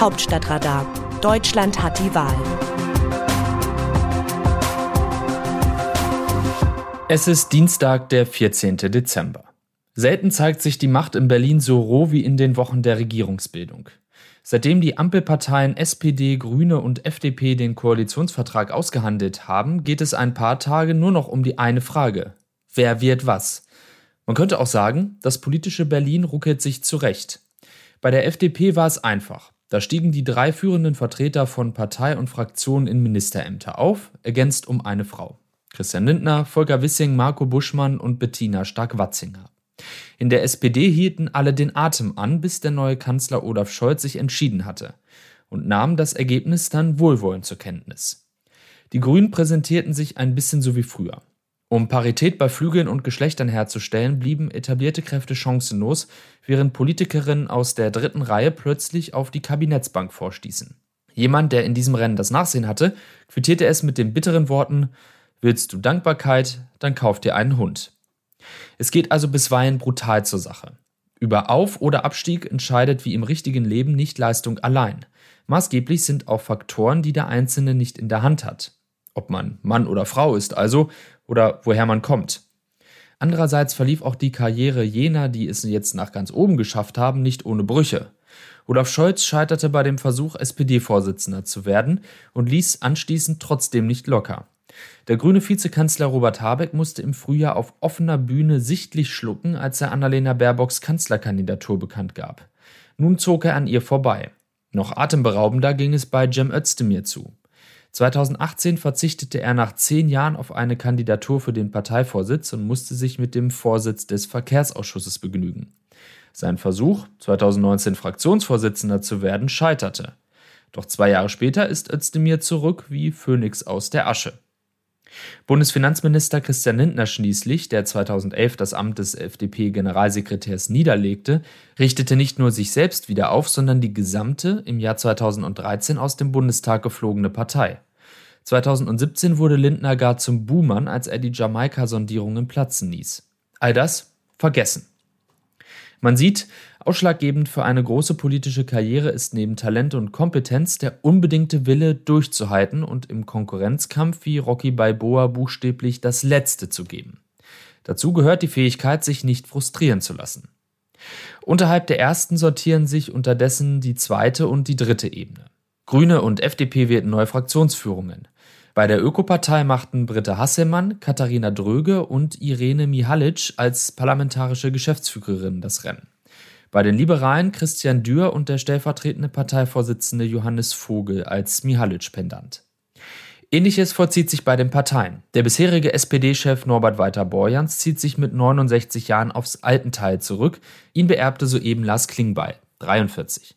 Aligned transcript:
Hauptstadtradar. 0.00 0.86
Deutschland 1.20 1.82
hat 1.82 1.98
die 1.98 2.14
Wahl. 2.14 2.34
Es 7.10 7.28
ist 7.28 7.52
Dienstag, 7.52 8.08
der 8.08 8.24
14. 8.24 8.78
Dezember. 8.78 9.44
Selten 9.92 10.30
zeigt 10.30 10.62
sich 10.62 10.78
die 10.78 10.88
Macht 10.88 11.16
in 11.16 11.28
Berlin 11.28 11.60
so 11.60 11.82
roh 11.82 12.10
wie 12.10 12.24
in 12.24 12.38
den 12.38 12.56
Wochen 12.56 12.80
der 12.80 12.96
Regierungsbildung. 12.96 13.90
Seitdem 14.42 14.80
die 14.80 14.96
Ampelparteien 14.96 15.76
SPD, 15.76 16.38
Grüne 16.38 16.80
und 16.80 17.04
FDP 17.04 17.54
den 17.54 17.74
Koalitionsvertrag 17.74 18.70
ausgehandelt 18.70 19.48
haben, 19.48 19.84
geht 19.84 20.00
es 20.00 20.14
ein 20.14 20.32
paar 20.32 20.58
Tage 20.58 20.94
nur 20.94 21.12
noch 21.12 21.28
um 21.28 21.42
die 21.42 21.58
eine 21.58 21.82
Frage. 21.82 22.32
Wer 22.74 23.02
wird 23.02 23.26
was? 23.26 23.66
Man 24.24 24.34
könnte 24.34 24.60
auch 24.60 24.66
sagen, 24.66 25.18
das 25.20 25.42
politische 25.42 25.84
Berlin 25.84 26.24
ruckelt 26.24 26.62
sich 26.62 26.82
zurecht. 26.84 27.40
Bei 28.00 28.10
der 28.10 28.26
FDP 28.26 28.76
war 28.76 28.86
es 28.86 29.04
einfach. 29.04 29.52
Da 29.70 29.80
stiegen 29.80 30.10
die 30.10 30.24
drei 30.24 30.52
führenden 30.52 30.96
Vertreter 30.96 31.46
von 31.46 31.72
Partei 31.72 32.18
und 32.18 32.28
Fraktion 32.28 32.88
in 32.88 33.02
Ministerämter 33.02 33.78
auf, 33.78 34.10
ergänzt 34.24 34.66
um 34.66 34.84
eine 34.84 35.04
Frau. 35.04 35.38
Christian 35.72 36.06
Lindner, 36.06 36.44
Volker 36.44 36.82
Wissing, 36.82 37.14
Marco 37.14 37.46
Buschmann 37.46 37.98
und 37.98 38.18
Bettina 38.18 38.64
Stark-Watzinger. 38.64 39.48
In 40.18 40.28
der 40.28 40.42
SPD 40.42 40.90
hielten 40.90 41.28
alle 41.28 41.54
den 41.54 41.76
Atem 41.76 42.18
an, 42.18 42.40
bis 42.40 42.58
der 42.58 42.72
neue 42.72 42.96
Kanzler 42.96 43.44
Olaf 43.44 43.70
Scholz 43.70 44.02
sich 44.02 44.16
entschieden 44.16 44.64
hatte 44.64 44.94
und 45.48 45.68
nahmen 45.68 45.96
das 45.96 46.14
Ergebnis 46.14 46.68
dann 46.68 46.98
wohlwollend 46.98 47.46
zur 47.46 47.56
Kenntnis. 47.56 48.26
Die 48.92 49.00
Grünen 49.00 49.30
präsentierten 49.30 49.94
sich 49.94 50.18
ein 50.18 50.34
bisschen 50.34 50.62
so 50.62 50.74
wie 50.74 50.82
früher. 50.82 51.22
Um 51.72 51.86
Parität 51.86 52.36
bei 52.36 52.48
Flügeln 52.48 52.88
und 52.88 53.04
Geschlechtern 53.04 53.48
herzustellen, 53.48 54.18
blieben 54.18 54.50
etablierte 54.50 55.02
Kräfte 55.02 55.36
chancenlos, 55.36 56.08
während 56.44 56.72
Politikerinnen 56.72 57.46
aus 57.46 57.76
der 57.76 57.92
dritten 57.92 58.22
Reihe 58.22 58.50
plötzlich 58.50 59.14
auf 59.14 59.30
die 59.30 59.40
Kabinettsbank 59.40 60.12
vorstießen. 60.12 60.74
Jemand, 61.14 61.52
der 61.52 61.64
in 61.64 61.74
diesem 61.74 61.94
Rennen 61.94 62.16
das 62.16 62.32
Nachsehen 62.32 62.66
hatte, 62.66 62.96
quittierte 63.28 63.66
es 63.66 63.84
mit 63.84 63.98
den 63.98 64.12
bitteren 64.12 64.48
Worten 64.48 64.88
Willst 65.40 65.72
du 65.72 65.78
Dankbarkeit, 65.78 66.60
dann 66.80 66.96
kauf 66.96 67.20
dir 67.20 67.36
einen 67.36 67.56
Hund. 67.56 67.92
Es 68.78 68.90
geht 68.90 69.12
also 69.12 69.28
bisweilen 69.28 69.78
brutal 69.78 70.26
zur 70.26 70.40
Sache. 70.40 70.76
Über 71.20 71.50
Auf- 71.50 71.80
oder 71.80 72.04
Abstieg 72.04 72.50
entscheidet 72.50 73.04
wie 73.04 73.14
im 73.14 73.22
richtigen 73.22 73.64
Leben 73.64 73.92
nicht 73.92 74.18
Leistung 74.18 74.58
allein. 74.58 75.06
Maßgeblich 75.46 76.02
sind 76.02 76.26
auch 76.26 76.40
Faktoren, 76.40 77.02
die 77.02 77.12
der 77.12 77.28
Einzelne 77.28 77.74
nicht 77.74 77.96
in 77.96 78.08
der 78.08 78.22
Hand 78.22 78.44
hat. 78.44 78.72
Ob 79.14 79.30
man 79.30 79.58
Mann 79.62 79.86
oder 79.86 80.06
Frau 80.06 80.36
ist 80.36 80.56
also 80.56 80.90
oder 81.26 81.60
woher 81.64 81.86
man 81.86 82.02
kommt. 82.02 82.42
Andererseits 83.18 83.74
verlief 83.74 84.02
auch 84.02 84.14
die 84.14 84.32
Karriere 84.32 84.82
jener, 84.82 85.28
die 85.28 85.46
es 85.46 85.62
jetzt 85.62 85.94
nach 85.94 86.10
ganz 86.10 86.32
oben 86.32 86.56
geschafft 86.56 86.96
haben, 86.96 87.22
nicht 87.22 87.44
ohne 87.44 87.64
Brüche. 87.64 88.12
Olaf 88.66 88.88
Scholz 88.88 89.24
scheiterte 89.24 89.68
bei 89.68 89.82
dem 89.82 89.98
Versuch, 89.98 90.36
SPD-Vorsitzender 90.36 91.44
zu 91.44 91.64
werden 91.64 92.00
und 92.32 92.48
ließ 92.48 92.82
anschließend 92.82 93.40
trotzdem 93.40 93.86
nicht 93.86 94.06
locker. 94.06 94.46
Der 95.08 95.16
grüne 95.16 95.46
Vizekanzler 95.46 96.06
Robert 96.06 96.40
Habeck 96.40 96.72
musste 96.72 97.02
im 97.02 97.12
Frühjahr 97.12 97.56
auf 97.56 97.74
offener 97.80 98.16
Bühne 98.16 98.60
sichtlich 98.60 99.10
schlucken, 99.12 99.56
als 99.56 99.80
er 99.80 99.92
Annalena 99.92 100.32
Baerbocks 100.32 100.80
Kanzlerkandidatur 100.80 101.78
bekannt 101.78 102.14
gab. 102.14 102.48
Nun 102.96 103.18
zog 103.18 103.44
er 103.44 103.56
an 103.56 103.66
ihr 103.66 103.82
vorbei. 103.82 104.30
Noch 104.72 104.96
atemberaubender 104.96 105.74
ging 105.74 105.92
es 105.92 106.06
bei 106.06 106.30
Cem 106.30 106.52
Özdemir 106.52 107.02
zu. 107.02 107.32
2018 107.92 108.78
verzichtete 108.78 109.40
er 109.40 109.54
nach 109.54 109.74
zehn 109.74 110.08
Jahren 110.08 110.36
auf 110.36 110.52
eine 110.52 110.76
Kandidatur 110.76 111.40
für 111.40 111.52
den 111.52 111.70
Parteivorsitz 111.70 112.52
und 112.52 112.66
musste 112.66 112.94
sich 112.94 113.18
mit 113.18 113.34
dem 113.34 113.50
Vorsitz 113.50 114.06
des 114.06 114.26
Verkehrsausschusses 114.26 115.18
begnügen. 115.18 115.72
Sein 116.32 116.58
Versuch, 116.58 117.06
2019 117.18 117.96
Fraktionsvorsitzender 117.96 119.02
zu 119.02 119.22
werden, 119.22 119.48
scheiterte. 119.48 120.14
Doch 120.72 120.84
zwei 120.84 121.10
Jahre 121.10 121.28
später 121.28 121.68
ist 121.68 121.92
Özdemir 121.92 122.40
zurück 122.40 122.84
wie 122.88 123.10
Phönix 123.10 123.64
aus 123.64 123.90
der 123.90 124.06
Asche. 124.06 124.38
Bundesfinanzminister 125.46 126.40
Christian 126.40 126.78
Lindner 126.78 127.06
schließlich, 127.06 127.68
der 127.68 127.84
2011 127.84 128.56
das 128.56 128.74
Amt 128.74 128.98
des 128.98 129.14
FDP-Generalsekretärs 129.14 130.70
niederlegte, 130.70 131.42
richtete 131.78 132.16
nicht 132.16 132.38
nur 132.38 132.50
sich 132.50 132.70
selbst 132.70 133.08
wieder 133.08 133.32
auf, 133.32 133.48
sondern 133.48 133.80
die 133.80 133.94
gesamte 133.94 134.62
im 134.66 134.80
Jahr 134.80 134.96
2013 134.96 135.98
aus 135.98 136.16
dem 136.16 136.32
Bundestag 136.32 136.82
geflogene 136.82 137.30
Partei. 137.30 137.80
2017 138.44 139.38
wurde 139.38 139.56
Lindner 139.56 139.96
gar 139.96 140.16
zum 140.16 140.46
Buhmann, 140.46 140.88
als 140.88 141.06
er 141.06 141.18
die 141.18 141.32
Jamaika-Sondierungen 141.32 142.48
platzen 142.48 142.90
ließ. 142.90 143.28
All 143.58 143.74
das 143.74 144.14
vergessen. 144.38 144.86
Man 146.00 146.16
sieht, 146.16 146.48
ausschlaggebend 146.84 147.48
für 147.48 147.64
eine 147.64 147.82
große 147.82 148.14
politische 148.14 148.64
Karriere 148.64 149.10
ist 149.10 149.34
neben 149.34 149.56
Talent 149.56 149.94
und 149.94 150.12
Kompetenz 150.12 150.78
der 150.78 150.98
unbedingte 151.02 151.66
Wille, 151.66 151.94
durchzuhalten 151.94 152.82
und 152.82 153.10
im 153.10 153.26
Konkurrenzkampf 153.26 154.24
wie 154.24 154.38
Rocky 154.38 154.70
Balboa 154.70 155.28
buchstäblich 155.28 156.00
das 156.00 156.22
Letzte 156.22 156.68
zu 156.68 156.84
geben. 156.84 157.20
Dazu 157.84 158.12
gehört 158.12 158.42
die 158.42 158.48
Fähigkeit, 158.48 159.04
sich 159.04 159.24
nicht 159.24 159.46
frustrieren 159.46 160.00
zu 160.00 160.14
lassen. 160.14 160.48
Unterhalb 161.42 161.86
der 161.86 161.98
ersten 161.98 162.36
sortieren 162.36 162.86
sich 162.86 163.12
unterdessen 163.12 163.80
die 163.80 163.94
zweite 163.94 164.48
und 164.48 164.68
die 164.68 164.76
dritte 164.76 165.12
Ebene. 165.12 165.46
Grüne 165.86 166.22
und 166.22 166.42
FDP 166.42 166.88
wählten 166.88 167.10
neue 167.10 167.26
Fraktionsführungen. 167.26 168.28
Bei 168.74 168.86
der 168.86 169.02
Ökopartei 169.02 169.64
machten 169.64 170.06
Britta 170.06 170.36
Hasselmann, 170.36 171.00
Katharina 171.00 171.50
Dröge 171.50 172.06
und 172.06 172.40
Irene 172.40 172.86
Mihalic 172.86 173.54
als 173.56 173.90
parlamentarische 173.90 174.70
Geschäftsführerin 174.70 175.60
das 175.60 175.84
Rennen. 175.84 176.06
Bei 176.72 176.84
den 176.84 176.96
Liberalen 176.96 177.50
Christian 177.50 178.04
Dürr 178.04 178.32
und 178.32 178.48
der 178.48 178.58
stellvertretende 178.58 179.28
Parteivorsitzende 179.28 180.24
Johannes 180.24 180.72
Vogel 180.72 181.24
als 181.24 181.64
Mihalic-Pendant. 181.64 182.62
Ähnliches 183.50 183.92
vollzieht 183.92 184.30
sich 184.30 184.44
bei 184.44 184.54
den 184.54 184.70
Parteien. 184.70 185.24
Der 185.34 185.42
bisherige 185.42 185.92
SPD-Chef 185.92 186.66
Norbert 186.66 186.98
Walter-Borjans 186.98 187.78
zieht 187.78 187.98
sich 187.98 188.16
mit 188.16 188.32
69 188.32 189.08
Jahren 189.08 189.32
aufs 189.32 189.64
Altenteil 189.64 190.20
zurück. 190.20 190.60
Ihn 190.92 191.08
beerbte 191.08 191.48
soeben 191.48 191.82
Lars 191.82 192.06
Klingbeil, 192.06 192.54
43. 192.78 193.56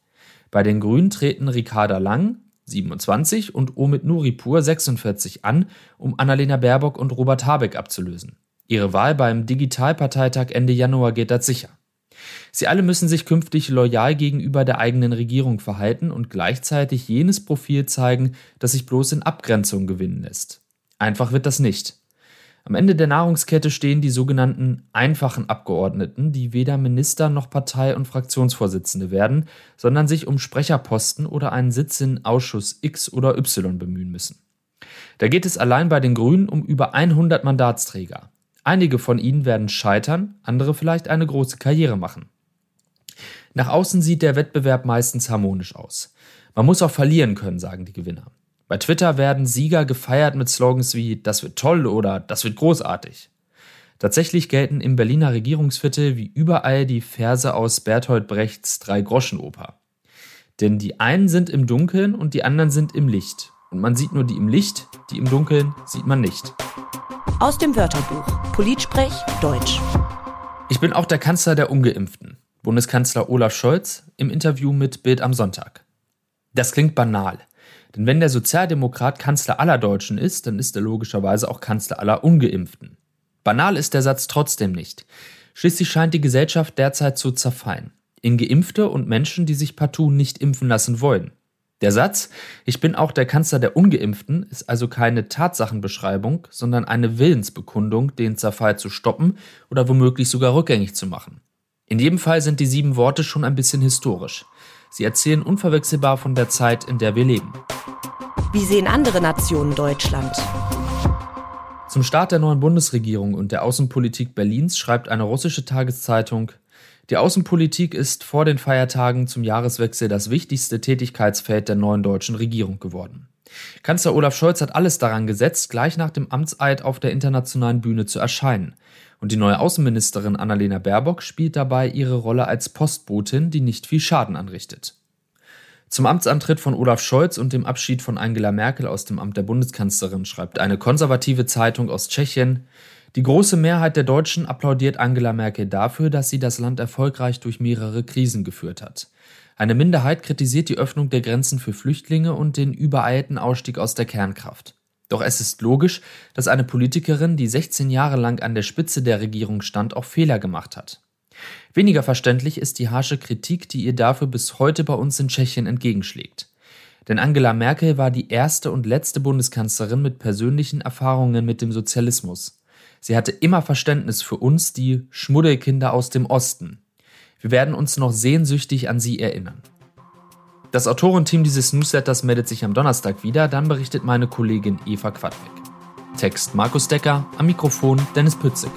Bei 0.50 0.64
den 0.64 0.80
Grünen 0.80 1.12
treten 1.12 1.48
Ricarda 1.48 2.00
Lang, 2.00 2.38
27 2.66 3.54
und 3.54 3.78
Omid 3.78 4.04
Nuripur 4.06 4.64
46 4.64 5.46
an, 5.46 5.68
um 6.00 6.18
Annalena 6.18 6.58
Baerbock 6.58 6.98
und 6.98 7.12
Robert 7.12 7.46
Habeck 7.46 7.76
abzulösen. 7.76 8.38
Ihre 8.68 8.94
Wahl 8.94 9.14
beim 9.14 9.46
Digitalparteitag 9.46 10.48
Ende 10.50 10.74
Januar 10.74 11.12
geht 11.12 11.30
das 11.30 11.46
sicher. 11.46 11.70
Sie 12.52 12.68
alle 12.68 12.82
müssen 12.82 13.08
sich 13.08 13.26
künftig 13.26 13.70
loyal 13.70 14.16
gegenüber 14.16 14.66
der 14.66 14.78
eigenen 14.78 15.14
Regierung 15.14 15.60
verhalten 15.60 16.12
und 16.12 16.30
gleichzeitig 16.30 17.08
jenes 17.08 17.44
Profil 17.44 17.86
zeigen, 17.86 18.34
das 18.60 18.74
sich 18.74 18.86
bloß 18.86 19.14
in 19.14 19.24
Abgrenzung 19.24 19.88
gewinnen 19.88 20.22
lässt. 20.22 20.62
Einfach 21.00 21.32
wird 21.32 21.46
das 21.46 21.60
nicht. 21.60 21.98
Am 22.66 22.76
Ende 22.76 22.96
der 22.96 23.08
Nahrungskette 23.08 23.70
stehen 23.70 24.00
die 24.00 24.10
sogenannten 24.10 24.84
einfachen 24.94 25.50
Abgeordneten, 25.50 26.32
die 26.32 26.54
weder 26.54 26.78
Minister 26.78 27.30
noch 27.30 27.50
Partei- 27.50 27.96
und 27.96 28.08
Fraktionsvorsitzende 28.08 29.12
werden, 29.12 29.50
sondern 29.76 30.08
sich 30.08 30.28
um 30.28 30.40
Sprecherposten 30.40 31.26
oder 31.26 31.52
einen 31.52 31.72
Sitz 31.72 32.00
in 32.00 32.24
Ausschuss 32.24 32.80
X 32.82 33.12
oder 33.12 33.38
Y 33.38 33.78
bemühen 33.78 34.12
müssen. 34.12 34.38
Da 35.18 35.28
geht 35.28 35.46
es 35.46 35.58
allein 35.58 35.90
bei 35.90 36.00
den 36.00 36.14
Grünen 36.14 36.48
um 36.48 36.64
über 36.64 36.94
100 36.94 37.44
Mandatsträger. 37.44 38.30
Einige 38.64 38.98
von 39.00 39.20
ihnen 39.20 39.46
werden 39.46 39.68
scheitern, 39.68 40.36
andere 40.44 40.74
vielleicht 40.74 41.08
eine 41.08 41.28
große 41.28 41.58
Karriere 41.58 41.98
machen. 41.98 42.26
Nach 43.54 43.68
außen 43.68 44.02
sieht 44.02 44.22
der 44.22 44.36
Wettbewerb 44.36 44.86
meistens 44.86 45.30
harmonisch 45.30 45.76
aus. 45.76 46.14
Man 46.56 46.66
muss 46.66 46.82
auch 46.82 46.92
verlieren 46.92 47.36
können, 47.36 47.60
sagen 47.60 47.86
die 47.86 47.94
Gewinner. 47.94 48.32
Bei 48.68 48.78
Twitter 48.78 49.18
werden 49.18 49.46
Sieger 49.46 49.86
gefeiert 49.86 50.36
mit 50.36 50.50
Slogans 50.50 50.96
wie 50.96 51.22
Das 51.22 51.44
wird 51.44 51.58
toll 51.58 51.86
oder 51.86 52.20
Das 52.20 52.44
wird 52.44 52.56
großartig. 52.56 53.30
Tatsächlich 54.00 54.50
gelten 54.50 54.82
im 54.82 54.96
Berliner 54.96 55.34
Regierungsviertel 55.34 56.18
wie 56.18 56.32
überall 56.34 56.86
die 56.86 57.02
Verse 57.02 57.54
aus 57.54 57.82
Bertolt 57.82 58.28
Brechts 58.28 58.80
Drei-Groschen-Oper. 58.80 59.80
Denn 60.60 60.80
die 60.80 61.00
einen 61.00 61.28
sind 61.28 61.50
im 61.50 61.68
Dunkeln 61.68 62.16
und 62.16 62.34
die 62.34 62.44
anderen 62.44 62.72
sind 62.72 62.96
im 62.96 63.08
Licht. 63.08 63.52
Und 63.72 63.80
man 63.80 63.96
sieht 63.96 64.14
nur 64.14 64.24
die 64.24 64.36
im 64.36 64.48
Licht, 64.48 64.88
die 65.12 65.18
im 65.18 65.26
Dunkeln 65.26 65.74
sieht 65.86 66.06
man 66.06 66.22
nicht. 66.22 66.54
Aus 67.44 67.58
dem 67.58 67.76
Wörterbuch 67.76 68.54
Politsprech 68.54 69.12
Deutsch. 69.42 69.82
Ich 70.70 70.80
bin 70.80 70.94
auch 70.94 71.06
der 71.06 71.18
Kanzler 71.18 71.56
der 71.56 71.72
Ungeimpften. 71.72 72.38
Bundeskanzler 72.62 73.30
Olaf 73.30 73.54
Scholz 73.54 74.04
im 74.16 74.30
Interview 74.30 74.72
mit 74.72 75.04
Bild 75.04 75.20
am 75.20 75.34
Sonntag. 75.34 75.84
Das 76.54 76.72
klingt 76.72 76.96
banal. 76.96 77.40
Denn 77.94 78.06
wenn 78.06 78.22
der 78.22 78.30
Sozialdemokrat 78.30 79.20
Kanzler 79.20 79.60
aller 79.60 79.78
Deutschen 79.78 80.18
ist, 80.18 80.48
dann 80.48 80.58
ist 80.58 80.78
er 80.78 80.84
logischerweise 80.84 81.52
auch 81.52 81.60
Kanzler 81.60 82.00
aller 82.00 82.24
Ungeimpften. 82.24 82.96
Banal 83.44 83.76
ist 83.76 83.94
der 83.94 84.04
Satz 84.04 84.28
trotzdem 84.28 84.72
nicht. 84.72 85.06
Schließlich 85.54 85.90
scheint 85.90 86.14
die 86.14 86.22
Gesellschaft 86.22 86.78
derzeit 86.78 87.18
zu 87.18 87.34
zerfallen. 87.34 87.92
In 88.22 88.38
Geimpfte 88.38 88.88
und 88.88 89.10
Menschen, 89.10 89.46
die 89.46 89.56
sich 89.56 89.76
partout 89.76 90.12
nicht 90.12 90.38
impfen 90.38 90.70
lassen 90.70 91.02
wollen. 91.02 91.34
Der 91.84 91.92
Satz, 91.92 92.30
ich 92.64 92.80
bin 92.80 92.96
auch 92.96 93.12
der 93.12 93.26
Kanzler 93.26 93.60
der 93.60 93.76
Ungeimpften, 93.76 94.44
ist 94.50 94.70
also 94.70 94.88
keine 94.88 95.28
Tatsachenbeschreibung, 95.28 96.48
sondern 96.50 96.86
eine 96.86 97.20
Willensbekundung, 97.20 98.16
den 98.16 98.38
Zerfall 98.38 98.80
zu 98.80 98.90
stoppen 98.90 99.38
oder 99.70 99.90
womöglich 99.90 100.30
sogar 100.30 100.56
rückgängig 100.56 100.96
zu 100.96 101.08
machen. 101.08 101.42
In 101.86 102.00
jedem 102.00 102.20
Fall 102.20 102.42
sind 102.42 102.62
die 102.62 102.68
sieben 102.68 102.96
Worte 102.96 103.26
schon 103.26 103.44
ein 103.44 103.56
bisschen 103.56 103.82
historisch. 103.82 104.46
Sie 104.92 105.04
erzählen 105.04 105.42
unverwechselbar 105.42 106.16
von 106.16 106.36
der 106.36 106.48
Zeit, 106.48 106.86
in 106.86 107.00
der 107.00 107.16
wir 107.16 107.26
leben. 107.26 107.52
Wie 108.54 108.64
sehen 108.64 108.88
andere 108.88 109.20
Nationen 109.20 109.76
Deutschland? 109.76 110.34
Zum 111.90 112.04
Start 112.04 112.32
der 112.32 112.40
neuen 112.40 112.62
Bundesregierung 112.62 113.34
und 113.34 113.52
der 113.52 113.62
Außenpolitik 113.62 114.36
Berlins 114.36 114.78
schreibt 114.78 115.10
eine 115.10 115.24
russische 115.24 115.66
Tageszeitung, 115.66 116.54
die 117.10 117.18
Außenpolitik 117.18 117.94
ist 117.94 118.24
vor 118.24 118.46
den 118.46 118.58
Feiertagen 118.58 119.28
zum 119.28 119.44
Jahreswechsel 119.44 120.08
das 120.08 120.30
wichtigste 120.30 120.80
Tätigkeitsfeld 120.80 121.68
der 121.68 121.76
neuen 121.76 122.02
deutschen 122.02 122.36
Regierung 122.36 122.80
geworden. 122.80 123.28
Kanzler 123.84 124.16
Olaf 124.16 124.36
Scholz 124.36 124.62
hat 124.62 124.74
alles 124.74 124.98
daran 124.98 125.28
gesetzt, 125.28 125.70
gleich 125.70 125.98
nach 125.98 126.10
dem 126.10 126.32
Amtseid 126.32 126.82
auf 126.82 127.00
der 127.00 127.12
internationalen 127.12 127.82
Bühne 127.82 128.06
zu 128.06 128.20
erscheinen. 128.20 128.76
Und 129.20 129.32
die 129.32 129.38
neue 129.38 129.60
Außenministerin 129.60 130.36
Annalena 130.36 130.80
Baerbock 130.80 131.22
spielt 131.22 131.56
dabei 131.56 131.88
ihre 131.88 132.16
Rolle 132.16 132.48
als 132.48 132.70
Postbotin, 132.70 133.52
die 133.52 133.62
nicht 133.62 133.86
viel 133.86 134.00
Schaden 134.00 134.36
anrichtet. 134.36 134.96
Zum 135.90 136.08
Amtsantritt 136.08 136.60
von 136.60 136.74
Olaf 136.74 137.02
Scholz 137.02 137.38
und 137.38 137.54
dem 137.54 137.66
Abschied 137.66 138.02
von 138.02 138.18
Angela 138.18 138.52
Merkel 138.52 138.88
aus 138.88 139.06
dem 139.06 139.20
Amt 139.20 139.38
der 139.38 139.44
Bundeskanzlerin 139.44 140.26
schreibt 140.26 140.58
eine 140.58 140.78
konservative 140.78 141.46
Zeitung 141.46 141.92
aus 141.92 142.10
Tschechien, 142.10 142.68
die 143.16 143.24
große 143.24 143.58
Mehrheit 143.58 143.96
der 143.96 144.04
Deutschen 144.04 144.46
applaudiert 144.46 144.98
Angela 144.98 145.34
Merkel 145.34 145.68
dafür, 145.68 146.10
dass 146.10 146.30
sie 146.30 146.40
das 146.40 146.60
Land 146.60 146.80
erfolgreich 146.80 147.40
durch 147.40 147.60
mehrere 147.60 148.04
Krisen 148.04 148.44
geführt 148.44 148.82
hat. 148.82 149.10
Eine 149.56 149.76
Minderheit 149.76 150.24
kritisiert 150.24 150.70
die 150.70 150.78
Öffnung 150.78 151.10
der 151.10 151.22
Grenzen 151.22 151.60
für 151.60 151.74
Flüchtlinge 151.74 152.34
und 152.34 152.58
den 152.58 152.74
übereilten 152.74 153.38
Ausstieg 153.38 153.78
aus 153.78 153.94
der 153.94 154.06
Kernkraft. 154.06 154.76
Doch 155.10 155.22
es 155.22 155.42
ist 155.42 155.62
logisch, 155.62 156.02
dass 156.34 156.48
eine 156.48 156.64
Politikerin, 156.64 157.38
die 157.38 157.48
16 157.48 157.92
Jahre 157.92 158.18
lang 158.18 158.42
an 158.42 158.56
der 158.56 158.64
Spitze 158.64 159.04
der 159.04 159.22
Regierung 159.22 159.62
stand, 159.62 159.96
auch 159.96 160.06
Fehler 160.06 160.40
gemacht 160.40 160.76
hat. 160.76 161.02
Weniger 161.74 162.02
verständlich 162.02 162.58
ist 162.58 162.80
die 162.80 162.90
harsche 162.90 163.20
Kritik, 163.20 163.70
die 163.70 163.84
ihr 163.84 163.94
dafür 163.94 164.28
bis 164.28 164.58
heute 164.58 164.84
bei 164.84 164.94
uns 164.94 165.20
in 165.20 165.28
Tschechien 165.28 165.68
entgegenschlägt. 165.68 166.50
Denn 167.08 167.20
Angela 167.20 167.54
Merkel 167.54 167.98
war 167.98 168.12
die 168.12 168.30
erste 168.30 168.72
und 168.72 168.86
letzte 168.86 169.20
Bundeskanzlerin 169.20 170.02
mit 170.02 170.20
persönlichen 170.20 170.82
Erfahrungen 170.82 171.46
mit 171.46 171.62
dem 171.62 171.72
Sozialismus. 171.72 172.63
Sie 173.06 173.18
hatte 173.18 173.32
immer 173.32 173.62
Verständnis 173.62 174.22
für 174.22 174.38
uns, 174.38 174.72
die 174.72 175.06
Schmuddelkinder 175.10 175.92
aus 175.92 176.10
dem 176.10 176.26
Osten. 176.26 176.86
Wir 177.42 177.52
werden 177.52 177.74
uns 177.74 177.98
noch 177.98 178.14
sehnsüchtig 178.14 178.88
an 178.88 179.02
sie 179.02 179.20
erinnern. 179.20 179.62
Das 180.72 180.88
Autorenteam 180.88 181.44
dieses 181.44 181.74
Newsletters 181.74 182.24
meldet 182.24 182.48
sich 182.48 182.64
am 182.64 182.74
Donnerstag 182.74 183.22
wieder, 183.22 183.50
dann 183.50 183.68
berichtet 183.68 184.06
meine 184.06 184.28
Kollegin 184.28 184.80
Eva 184.86 185.12
Quadbeck. 185.12 185.52
Text 186.16 186.56
Markus 186.56 186.88
Decker, 186.88 187.26
am 187.38 187.48
Mikrofon 187.48 188.00
Dennis 188.16 188.38
Pützig. 188.38 188.72